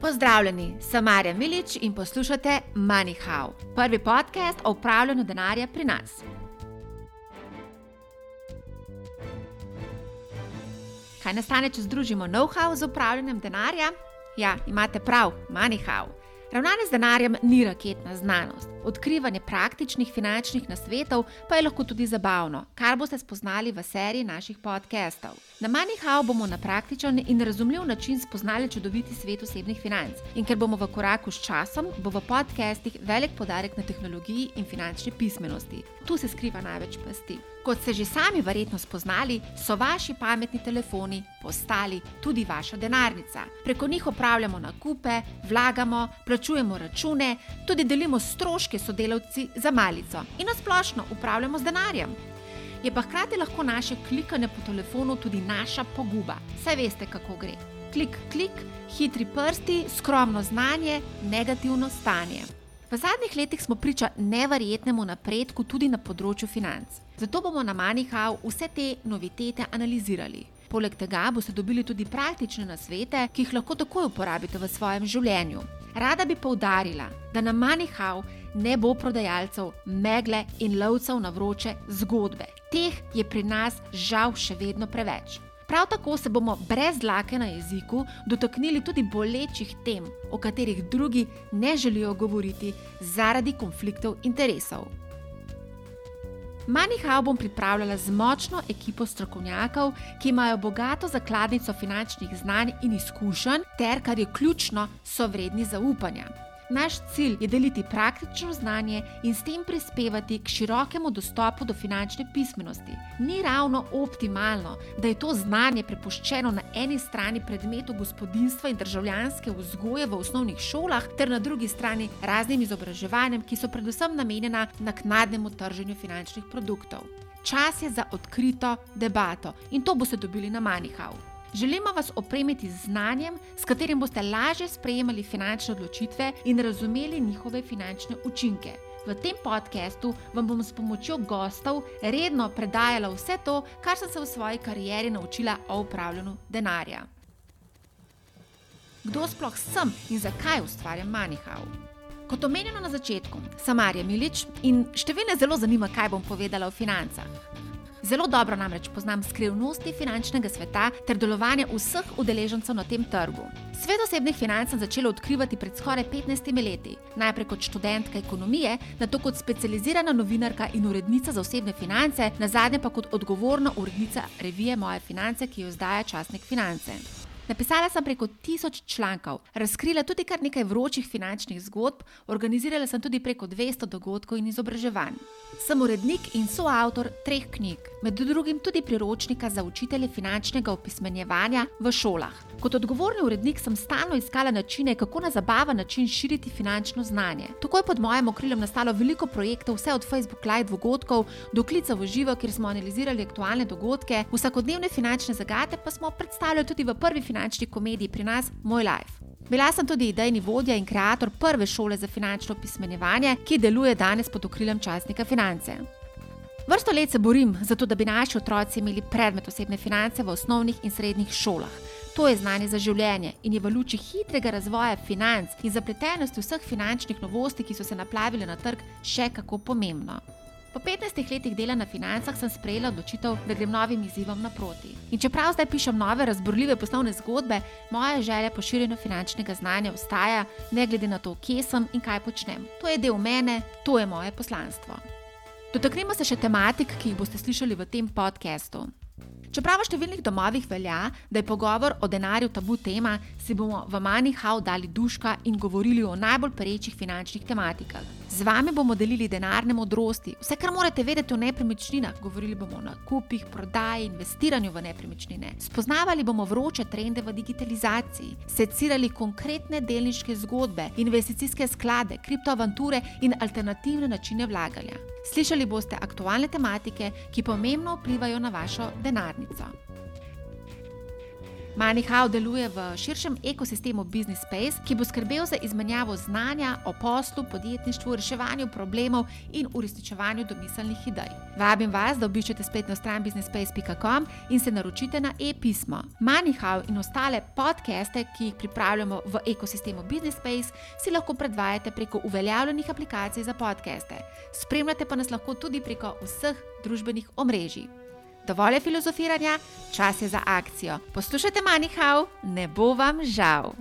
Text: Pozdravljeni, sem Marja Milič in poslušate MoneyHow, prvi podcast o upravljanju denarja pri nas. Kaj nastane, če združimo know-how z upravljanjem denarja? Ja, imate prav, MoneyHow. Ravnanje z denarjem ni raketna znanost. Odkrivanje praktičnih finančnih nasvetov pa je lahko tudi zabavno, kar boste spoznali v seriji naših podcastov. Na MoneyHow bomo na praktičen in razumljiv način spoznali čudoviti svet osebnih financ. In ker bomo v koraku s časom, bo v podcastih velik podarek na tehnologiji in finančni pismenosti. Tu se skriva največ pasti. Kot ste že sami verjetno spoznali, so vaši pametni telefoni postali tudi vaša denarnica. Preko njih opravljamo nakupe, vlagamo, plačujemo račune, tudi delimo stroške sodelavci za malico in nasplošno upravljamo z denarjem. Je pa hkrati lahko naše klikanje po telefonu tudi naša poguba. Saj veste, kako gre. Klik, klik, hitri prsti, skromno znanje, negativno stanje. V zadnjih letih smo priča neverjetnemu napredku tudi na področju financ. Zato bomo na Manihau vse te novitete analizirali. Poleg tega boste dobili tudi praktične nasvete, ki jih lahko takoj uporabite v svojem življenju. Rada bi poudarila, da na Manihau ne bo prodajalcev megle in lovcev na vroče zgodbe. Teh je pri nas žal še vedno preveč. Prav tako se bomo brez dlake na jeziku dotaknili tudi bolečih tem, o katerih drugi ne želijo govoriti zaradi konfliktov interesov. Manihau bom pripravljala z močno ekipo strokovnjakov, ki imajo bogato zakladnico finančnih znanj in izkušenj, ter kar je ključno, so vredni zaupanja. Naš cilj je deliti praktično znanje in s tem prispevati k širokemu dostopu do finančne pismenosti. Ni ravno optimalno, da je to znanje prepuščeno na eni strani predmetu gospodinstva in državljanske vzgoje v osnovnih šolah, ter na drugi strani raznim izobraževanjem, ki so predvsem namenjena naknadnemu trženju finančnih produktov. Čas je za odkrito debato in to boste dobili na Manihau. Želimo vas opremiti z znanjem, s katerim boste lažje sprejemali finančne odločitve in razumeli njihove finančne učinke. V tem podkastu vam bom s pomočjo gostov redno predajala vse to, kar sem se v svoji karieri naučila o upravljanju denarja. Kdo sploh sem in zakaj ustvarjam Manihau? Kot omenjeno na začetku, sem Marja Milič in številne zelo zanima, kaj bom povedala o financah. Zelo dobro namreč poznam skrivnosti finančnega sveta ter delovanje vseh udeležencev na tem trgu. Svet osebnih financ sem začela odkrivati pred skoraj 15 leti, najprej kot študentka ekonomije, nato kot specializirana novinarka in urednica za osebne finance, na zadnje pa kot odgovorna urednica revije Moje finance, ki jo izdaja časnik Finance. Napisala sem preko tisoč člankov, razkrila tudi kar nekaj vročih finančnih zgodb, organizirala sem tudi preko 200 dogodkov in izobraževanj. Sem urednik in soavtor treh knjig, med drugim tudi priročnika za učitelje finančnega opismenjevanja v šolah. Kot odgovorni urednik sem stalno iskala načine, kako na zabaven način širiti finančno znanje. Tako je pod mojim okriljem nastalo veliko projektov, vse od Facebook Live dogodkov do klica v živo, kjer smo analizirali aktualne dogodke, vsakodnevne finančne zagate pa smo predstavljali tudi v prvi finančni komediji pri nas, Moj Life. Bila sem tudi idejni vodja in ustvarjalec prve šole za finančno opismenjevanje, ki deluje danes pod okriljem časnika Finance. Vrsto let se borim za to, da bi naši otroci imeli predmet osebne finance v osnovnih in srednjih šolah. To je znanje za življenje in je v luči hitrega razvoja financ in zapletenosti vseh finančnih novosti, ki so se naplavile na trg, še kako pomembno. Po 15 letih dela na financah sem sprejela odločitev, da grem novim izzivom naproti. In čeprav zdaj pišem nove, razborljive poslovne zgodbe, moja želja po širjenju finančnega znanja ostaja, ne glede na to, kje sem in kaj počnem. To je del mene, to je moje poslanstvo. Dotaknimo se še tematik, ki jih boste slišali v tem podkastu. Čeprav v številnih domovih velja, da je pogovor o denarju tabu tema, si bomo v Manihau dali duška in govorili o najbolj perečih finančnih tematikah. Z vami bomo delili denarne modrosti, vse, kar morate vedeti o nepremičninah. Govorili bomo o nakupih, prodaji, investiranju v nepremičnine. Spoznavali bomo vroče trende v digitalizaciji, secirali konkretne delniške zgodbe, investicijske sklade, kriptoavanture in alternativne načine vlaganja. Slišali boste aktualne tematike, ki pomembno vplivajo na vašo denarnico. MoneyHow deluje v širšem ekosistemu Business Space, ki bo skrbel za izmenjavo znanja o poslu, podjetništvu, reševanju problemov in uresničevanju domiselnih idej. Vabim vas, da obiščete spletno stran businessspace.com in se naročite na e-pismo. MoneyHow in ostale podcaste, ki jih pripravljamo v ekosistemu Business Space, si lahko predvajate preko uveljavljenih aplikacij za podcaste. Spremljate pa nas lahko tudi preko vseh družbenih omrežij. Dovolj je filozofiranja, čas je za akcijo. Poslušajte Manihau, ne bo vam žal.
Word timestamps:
Pozdravljeni, 0.00 0.76
sem 0.80 1.04
Marja 1.04 1.34
Milič 1.34 1.76
in 1.80 1.94
poslušate 1.94 2.60
MoneyHow, 2.74 3.50
prvi 3.76 3.98
podcast 3.98 4.58
o 4.64 4.70
upravljanju 4.70 5.24
denarja 5.24 5.66
pri 5.66 5.84
nas. 5.84 6.22
Kaj 11.22 11.32
nastane, 11.32 11.70
če 11.70 11.82
združimo 11.82 12.24
know-how 12.24 12.74
z 12.74 12.84
upravljanjem 12.84 13.40
denarja? 13.40 13.90
Ja, 14.36 14.56
imate 14.66 15.00
prav, 15.00 15.32
MoneyHow. 15.50 16.08
Ravnanje 16.52 16.86
z 16.86 16.90
denarjem 16.90 17.36
ni 17.42 17.64
raketna 17.64 18.16
znanost. 18.16 18.68
Odkrivanje 18.84 19.40
praktičnih 19.40 20.08
finančnih 20.14 20.68
nasvetov 20.68 21.24
pa 21.48 21.54
je 21.56 21.62
lahko 21.62 21.84
tudi 21.84 22.06
zabavno, 22.06 22.64
kar 22.74 22.96
boste 22.98 23.18
spoznali 23.18 23.72
v 23.72 23.82
seriji 23.82 24.24
naših 24.24 24.58
podcastov. 24.58 25.30
Na 25.60 25.68
MoneyHow 25.68 26.26
bomo 26.26 26.46
na 26.46 26.58
praktičen 26.58 27.22
in 27.28 27.40
razumljiv 27.40 27.84
način 27.84 28.20
spoznali 28.20 28.68
čudoviti 28.68 29.14
svet 29.14 29.42
osebnih 29.42 29.80
financ. 29.80 30.18
In 30.34 30.44
ker 30.44 30.56
bomo 30.56 30.76
v 30.76 30.90
koraku 30.90 31.30
s 31.30 31.38
časom, 31.38 31.86
bo 32.02 32.10
v 32.10 32.20
podcastih 32.26 32.98
velik 33.02 33.30
podarek 33.38 33.76
na 33.76 33.82
tehnologiji 33.82 34.50
in 34.56 34.64
finančni 34.64 35.12
pismenosti. 35.12 35.84
Tu 36.06 36.16
se 36.16 36.28
skriva 36.28 36.60
največ 36.60 36.98
pasti. 37.06 37.38
Kot 37.64 37.78
ste 37.82 37.92
že 37.92 38.04
sami 38.04 38.40
verjetno 38.40 38.78
spoznali, 38.78 39.40
so 39.66 39.76
vaši 39.76 40.14
pametni 40.14 40.62
telefoni 40.64 41.22
postali 41.42 42.00
tudi 42.22 42.44
vaša 42.44 42.76
denarnica. 42.76 43.44
Preko 43.64 43.88
njih 43.88 44.06
opravljamo 44.06 44.58
nakupe, 44.58 45.20
vlagamo, 45.48 46.08
plačujemo 46.26 46.78
račune, 46.78 47.36
tudi 47.66 47.84
delimo 47.84 48.18
stroške 48.18 48.78
sodelavci 48.78 49.48
za 49.56 49.70
malico 49.70 50.24
in 50.38 50.46
nasplošno 50.46 51.04
upravljamo 51.10 51.58
z 51.58 51.62
denarjem. 51.62 52.16
Je 52.84 52.90
pa 52.94 53.02
hkrati 53.02 53.36
lahko 53.36 53.62
naše 53.62 53.96
klikanje 54.08 54.48
po 54.48 54.62
telefonu 54.66 55.16
tudi 55.16 55.40
naša 55.40 55.84
poguba. 55.96 56.36
Saj 56.64 56.76
veste, 56.76 57.06
kako 57.06 57.36
gre. 57.36 57.52
Klik, 57.92 58.16
klik, 58.32 58.56
hitri 58.96 59.26
prsti, 59.34 59.84
skromno 59.96 60.42
znanje, 60.42 61.00
negativno 61.22 61.88
stanje. 61.88 62.42
V 62.90 62.96
zadnjih 62.96 63.36
letih 63.36 63.62
smo 63.62 63.74
priča 63.74 64.08
neverjetnemu 64.16 65.04
napredku 65.04 65.62
tudi 65.62 65.86
na 65.88 65.98
področju 65.98 66.48
financ. 66.50 66.96
Zato 67.22 67.38
bomo 67.40 67.62
na 67.62 67.70
Manihau 67.72 68.40
vse 68.42 68.66
te 68.74 68.86
novitete 69.04 69.68
analizirali. 69.70 70.40
Poleg 70.68 70.96
tega 70.98 71.28
boste 71.30 71.52
dobili 71.54 71.84
tudi 71.86 72.04
praktične 72.04 72.66
nasvete, 72.66 73.28
ki 73.32 73.44
jih 73.44 73.52
lahko 73.54 73.76
takoj 73.78 74.08
uporabite 74.08 74.58
v 74.58 74.68
svojem 74.68 75.06
življenju. 75.06 75.62
Rada 75.94 76.26
bi 76.26 76.34
poudarila, 76.34 77.06
da 77.34 77.40
na 77.40 77.54
Manihau 77.54 78.24
ne 78.54 78.74
bo 78.76 78.90
prodajalcev 78.94 79.70
megle 79.86 80.42
in 80.58 80.74
lovcev 80.82 81.20
na 81.22 81.30
vroče 81.30 81.76
zgodbe. 82.00 82.50
Teh 82.74 82.98
je 83.14 83.22
pri 83.22 83.44
nas 83.46 83.78
žal 83.92 84.34
še 84.34 84.58
vedno 84.58 84.90
preveč. 84.90 85.38
Prav 85.70 85.86
tako 85.86 86.16
se 86.16 86.28
bomo 86.28 86.56
brez 86.68 86.98
dlake 86.98 87.38
na 87.38 87.46
jeziku 87.46 88.06
dotaknili 88.26 88.80
tudi 88.84 89.02
bolečih 89.02 89.74
tem, 89.84 90.04
o 90.30 90.38
katerih 90.38 90.84
drugi 90.84 91.26
ne 91.52 91.76
želijo 91.76 92.14
govoriti 92.14 92.72
zaradi 93.00 93.52
konfliktov 93.52 94.16
interesov. 94.22 94.84
Manihau 96.66 97.22
bom 97.22 97.36
pripravljala 97.36 97.96
z 97.96 98.10
močno 98.10 98.62
ekipo 98.68 99.06
strokovnjakov, 99.06 99.92
ki 100.22 100.28
imajo 100.28 100.56
bogato 100.56 101.08
zakladnico 101.08 101.72
finančnih 101.72 102.30
znanj 102.42 102.70
in 102.82 102.92
izkušenj, 102.92 103.62
ter 103.78 104.02
kar 104.02 104.18
je 104.18 104.32
ključno, 104.32 104.88
so 105.04 105.26
vredni 105.26 105.64
zaupanja. 105.64 106.49
Naš 106.70 106.92
cilj 107.14 107.36
je 107.40 107.48
deliti 107.48 107.82
praktično 107.90 108.52
znanje 108.52 109.02
in 109.22 109.34
s 109.34 109.42
tem 109.42 109.64
prispevati 109.66 110.38
k 110.38 110.48
širokemu 110.48 111.10
dostopu 111.10 111.64
do 111.64 111.74
finančne 111.74 112.26
pismenosti. 112.34 112.92
Ni 113.18 113.42
ravno 113.42 113.84
optimalno, 113.92 114.76
da 114.98 115.08
je 115.08 115.18
to 115.18 115.34
znanje 115.34 115.82
prepuščeno 115.82 116.50
na 116.50 116.62
eni 116.74 116.98
strani 116.98 117.42
predmetu 117.46 117.94
gospodinstva 117.98 118.70
in 118.70 118.76
državljanske 118.76 119.50
vzgoje 119.50 120.06
v 120.06 120.14
osnovnih 120.14 120.58
šolah, 120.58 121.08
ter 121.18 121.30
na 121.30 121.38
drugi 121.38 121.68
strani 121.68 122.08
raznim 122.22 122.62
izobraževanjem, 122.62 123.42
ki 123.42 123.56
so 123.56 123.68
predvsem 123.68 124.14
namenjena 124.16 124.66
naknadnemu 124.78 125.50
trženju 125.50 125.94
finančnih 125.94 126.44
produktov. 126.52 127.02
Čas 127.42 127.82
je 127.82 127.90
za 127.90 128.04
odkrito 128.12 128.76
debato 128.94 129.54
in 129.70 129.82
to 129.82 129.94
boste 129.94 130.16
dobili 130.16 130.50
na 130.50 130.60
Manihau. 130.60 131.29
Želimo 131.54 131.92
vas 131.96 132.12
opremiti 132.16 132.70
z 132.70 132.84
znanjem, 132.84 133.38
s 133.56 133.64
katerim 133.64 134.00
boste 134.00 134.22
lažje 134.22 134.68
sprejemali 134.68 135.22
finančne 135.22 135.74
odločitve 135.74 136.32
in 136.44 136.58
razumeli 136.58 137.20
njihove 137.20 137.62
finančne 137.62 138.16
učinke. 138.24 138.72
V 139.06 139.14
tem 139.14 139.36
podkastu 139.44 140.14
vam 140.34 140.46
bom 140.46 140.62
s 140.62 140.72
pomočjo 140.72 141.16
gostov 141.18 141.82
redno 142.02 142.48
predajala 142.48 143.08
vse 143.08 143.38
to, 143.44 143.62
kar 143.82 143.96
sem 143.98 144.08
se 144.12 144.20
v 144.20 144.26
svoji 144.26 144.58
karieri 144.58 145.10
naučila 145.10 145.56
o 145.68 145.80
upravljanju 145.80 146.36
denarja. 146.48 147.02
Kdo 149.04 149.26
sploh 149.28 149.56
sem 149.56 149.92
in 150.10 150.20
zakaj 150.20 150.60
ustvarjam 150.60 151.08
Manihau? 151.08 151.64
Kot 152.28 152.44
omenjeno 152.44 152.80
na 152.80 152.90
začetku, 152.90 153.40
sem 153.64 153.76
Marja 153.76 154.04
Milič 154.04 154.44
in 154.62 154.84
številne 154.94 155.34
zelo 155.40 155.56
zanima, 155.56 155.88
kaj 155.88 156.12
bom 156.12 156.22
povedala 156.22 156.68
o 156.68 156.70
financah. 156.70 157.26
Zelo 158.02 158.26
dobro 158.26 158.56
namreč 158.56 158.88
poznam 158.94 159.22
skrivnosti 159.22 159.92
finančnega 159.98 160.48
sveta 160.48 160.90
ter 161.06 161.18
delovanje 161.18 161.66
vseh 161.68 162.06
udeležencev 162.16 162.74
na 162.74 162.84
tem 162.84 163.04
trgu. 163.04 163.44
Svet 163.76 164.00
osebnih 164.04 164.36
financ 164.36 164.70
sem 164.70 164.80
začela 164.80 165.08
odkrivati 165.08 165.56
pred 165.56 165.76
skoraj 165.76 166.04
15 166.12 166.64
leti, 166.64 166.96
najprej 167.16 167.48
kot 167.52 167.60
študentka 167.60 168.18
ekonomije, 168.18 168.78
nato 168.98 169.18
kot 169.18 169.36
specializirana 169.36 170.12
novinarka 170.12 170.68
in 170.74 170.86
urednica 170.86 171.32
za 171.32 171.40
osebne 171.40 171.72
finance, 171.72 172.30
na 172.38 172.48
zadnje 172.48 172.78
pa 172.78 172.88
kot 172.88 173.12
odgovorna 173.12 173.72
urednica 173.76 174.22
revije 174.40 174.76
Moje 174.76 175.00
finance, 175.00 175.46
ki 175.46 175.62
jo 175.62 175.68
izdaja 175.68 176.02
časnik 176.02 176.42
Finance. 176.42 177.19
Napisala 177.50 177.88
sem 177.90 178.04
preko 178.06 178.28
tisoč 178.30 178.82
člankov, 178.86 179.40
razkrila 179.54 180.04
tudi 180.06 180.22
kar 180.24 180.38
nekaj 180.42 180.64
vročih 180.70 181.06
finančnih 181.10 181.58
zgodb, 181.64 182.04
organizirala 182.30 182.86
sem 182.86 183.02
tudi 183.02 183.18
preko 183.18 183.48
200 183.50 183.88
dogodkov 183.90 184.38
in 184.38 184.52
izobraževanj. 184.52 185.18
Sem 185.58 185.82
urednik 185.82 186.30
in 186.38 186.46
soavtor 186.46 187.10
treh 187.26 187.50
knjig, 187.50 187.90
med 188.06 188.22
drugim 188.22 188.62
tudi 188.62 188.84
priročnika 188.86 189.50
za 189.50 189.66
učitelje 189.66 190.12
finančnega 190.14 190.70
opismenjevanja 190.70 191.66
v 191.80 191.92
šolah. 191.92 192.49
Kot 192.60 192.74
odgovorni 192.74 193.22
urednik 193.24 193.58
sem 193.58 193.76
stalno 193.76 194.16
iskala 194.16 194.50
načine, 194.50 194.94
kako 194.94 195.20
na 195.20 195.30
zabaven 195.30 195.76
način 195.76 196.08
širiti 196.08 196.50
finančno 196.50 197.04
znanje. 197.04 197.46
Tako 197.62 197.76
je 197.76 197.82
pod 197.82 198.00
mojim 198.00 198.28
okriljem 198.28 198.60
nastalo 198.60 198.92
veliko 198.92 199.26
projektov, 199.26 199.74
vse 199.74 199.94
od 199.94 200.04
Facebook 200.04 200.44
Live 200.44 200.68
dogodkov 200.70 201.24
do 201.52 201.62
klica 201.62 201.94
v 201.94 202.06
živo, 202.06 202.34
kjer 202.34 202.52
smo 202.52 202.68
analizirali 202.68 203.22
aktualne 203.22 203.64
dogodke, 203.64 204.24
vsakodnevne 204.32 204.88
finančne 204.88 205.34
zagate 205.34 205.76
pa 205.84 205.90
smo 205.90 206.10
predstavljali 206.10 206.66
tudi 206.66 206.84
v 206.84 206.94
prvi 206.94 207.22
finančni 207.22 207.66
komediji 207.66 208.08
pri 208.08 208.24
nas, 208.24 208.52
Moj 208.62 208.82
Life. 208.82 209.30
Bila 209.48 209.72
sem 209.72 209.86
tudi 209.86 210.08
idejni 210.08 210.40
vodja 210.40 210.76
in 210.76 210.84
ustvarjalec 210.84 211.38
prve 211.40 211.66
šole 211.66 211.96
za 211.96 212.06
finančno 212.06 212.54
opismenjevanje, 212.58 213.36
ki 213.44 213.58
deluje 213.58 213.94
danes 213.94 214.28
pod 214.28 214.44
okriljem 214.44 214.78
časnika 214.78 215.24
Finance. 215.24 215.72
Vrsto 216.70 216.92
let 216.92 217.10
se 217.10 217.18
borim 217.18 217.56
za 217.62 217.74
to, 217.74 217.86
da 217.86 217.94
bi 217.94 218.04
naši 218.04 218.38
otroci 218.38 218.80
imeli 218.80 219.02
predmet 219.10 219.48
osebne 219.48 219.76
finance 219.76 220.22
v 220.22 220.28
osnovnih 220.28 220.76
in 220.82 220.90
srednjih 220.90 221.32
šolah. 221.32 221.99
To 222.16 222.28
je 222.28 222.36
znanje 222.36 222.68
za 222.68 222.78
življenje 222.78 223.32
in 223.42 223.54
je 223.54 223.60
v 223.60 223.70
luči 223.70 223.96
hitrega 223.96 224.50
razvoja 224.50 224.96
financ 225.06 225.54
in 225.62 225.70
zapletenosti 225.70 226.42
vseh 226.42 226.62
finančnih 226.66 227.22
novosti, 227.22 227.64
ki 227.64 227.74
so 227.74 227.86
se 227.86 227.94
naplavile 227.94 228.46
na 228.46 228.56
trg, 228.58 228.82
še 229.02 229.30
kako 229.34 229.58
pomembno. 229.58 230.18
Po 230.72 230.78
15 230.78 231.30
letih 231.30 231.54
dela 231.56 231.74
na 231.74 231.86
financah 231.86 232.36
sem 232.38 232.50
sprejela 232.50 232.92
odločitev, 232.92 233.34
da 233.46 233.54
grem 233.58 233.70
novim 233.70 234.02
izzivom 234.06 234.42
naproti. 234.42 234.92
In 235.10 235.18
čeprav 235.18 235.54
zdaj 235.56 235.66
pišem 235.66 235.98
nove, 235.98 236.26
razborljive 236.26 236.76
poslovne 236.76 237.12
zgodbe, 237.12 237.58
moja 237.90 238.22
želja 238.22 238.50
po 238.54 238.62
širjenju 238.62 238.96
finančnega 239.02 239.54
znanja 239.54 239.92
ostaja, 239.92 240.44
ne 240.70 240.86
glede 240.86 241.08
na 241.10 241.18
to, 241.18 241.34
kje 241.34 241.62
sem 241.62 241.88
in 241.92 242.00
kaj 242.00 242.20
počnem. 242.26 242.66
To 242.80 242.88
je 242.88 242.98
del 242.98 243.18
mene, 243.18 243.62
to 243.84 243.98
je 243.98 244.06
moje 244.06 244.30
poslanstvo. 244.30 244.98
Dotaknimo 245.74 246.14
se 246.14 246.24
še 246.24 246.38
tematik, 246.38 246.94
ki 247.02 247.12
jih 247.12 247.18
boste 247.18 247.38
slišali 247.38 247.74
v 247.74 247.86
tem 247.90 248.06
podkastu. 248.08 248.86
Čeprav 249.50 249.80
v 249.82 249.86
številnih 249.88 250.20
domovih 250.22 250.66
velja, 250.70 251.08
da 251.26 251.40
je 251.40 251.46
pogovor 251.48 251.96
o 251.98 252.06
denarju 252.06 252.52
tabu 252.54 252.76
tema, 252.78 253.16
si 253.34 253.56
bomo 253.58 253.82
v 253.90 253.98
Manihau 253.98 254.62
dali 254.62 254.86
duška 254.86 255.40
in 255.50 255.58
govorili 255.58 256.06
o 256.06 256.14
najbolj 256.14 256.54
perečih 256.54 256.94
finančnih 256.94 257.42
tematikah. 257.48 258.19
Z 258.40 258.44
vami 258.44 258.72
bomo 258.72 258.94
delili 258.94 259.28
denarne 259.28 259.74
modrosti, 259.76 260.32
vse, 260.40 260.56
kar 260.56 260.70
morate 260.72 261.02
vedeti 261.04 261.34
o 261.34 261.36
nepremičninah. 261.36 262.20
Govorili 262.22 262.54
bomo 262.54 262.78
o 262.78 262.80
nakupih, 262.80 263.44
prodaji, 263.52 264.06
investiranju 264.06 264.72
v 264.72 264.82
nepremičnine. 264.82 265.50
Spoznavali 265.60 266.24
bomo 266.24 266.46
vroče 266.48 266.84
trende 266.84 267.20
v 267.20 267.34
digitalizaciji, 267.36 268.30
secirali 268.48 269.12
konkretne 269.12 269.80
delniške 269.80 270.36
zgodbe, 270.36 270.88
investicijske 270.96 271.68
sklade, 271.68 272.16
kriptoavanture 272.24 273.02
in 273.20 273.36
alternativne 273.40 274.08
načine 274.08 274.46
vlaganja. 274.46 274.96
Slišali 275.34 275.66
boste 275.66 276.00
aktualne 276.00 276.48
tematike, 276.48 277.12
ki 277.28 277.44
pomembno 277.44 277.98
vplivajo 278.00 278.40
na 278.40 278.48
vašo 278.48 278.88
denarnico. 279.04 279.68
MoneyHow 281.76 282.28
deluje 282.28 282.68
v 282.68 282.96
širšem 282.96 283.36
ekosistemu 283.46 284.04
Business 284.04 284.42
Space, 284.42 284.82
ki 284.82 284.94
bo 284.94 285.04
skrbel 285.04 285.46
za 285.46 285.56
izmenjavo 285.62 286.16
znanja 286.16 286.76
o 286.84 286.92
poslu, 286.92 287.44
podjetništvu, 287.50 288.16
reševanju 288.16 288.66
problemov 288.66 289.26
in 289.52 289.68
uresničevanju 289.74 290.44
domiselnih 290.44 291.06
idej. 291.06 291.30
Vabim 291.58 291.90
vas, 291.90 292.18
da 292.18 292.26
obiščete 292.26 292.62
spletno 292.62 292.96
stran 292.96 293.22
businessspace.com 293.22 294.26
in 294.50 294.60
se 294.60 294.70
naročite 294.70 295.20
na 295.20 295.32
e-pismo. 295.38 296.02
MoneyHow 296.20 296.82
in 296.88 296.98
ostale 296.98 297.40
podcaste, 297.56 298.24
ki 298.36 298.44
jih 298.44 298.54
pripravljamo 298.58 299.22
v 299.26 299.44
ekosistemu 299.46 300.02
Business 300.02 300.38
Space, 300.42 300.74
si 301.04 301.10
lahko 301.10 301.34
predvajate 301.34 301.90
preko 301.90 302.20
uveljavljenih 302.24 302.90
aplikacij 302.90 303.44
za 303.44 303.54
podcaste. 303.54 304.18
Spremljate 304.62 305.04
pa 305.04 305.16
nas 305.16 305.30
lahko 305.30 305.54
tudi 305.54 305.80
preko 305.80 306.16
vseh 306.22 306.56
družbenih 306.84 307.30
omrežij. 307.36 308.09
Dovolj 308.46 308.74
je 308.74 308.80
filozofiranja, 308.80 309.58
čas 309.92 310.22
je 310.22 310.28
za 310.28 310.40
akcijo. 310.46 310.98
Poslušajte 311.14 311.60
Manihau, 311.62 312.26
ne 312.42 312.68
bo 312.68 312.94
vam 312.94 313.24
žal. 313.24 313.72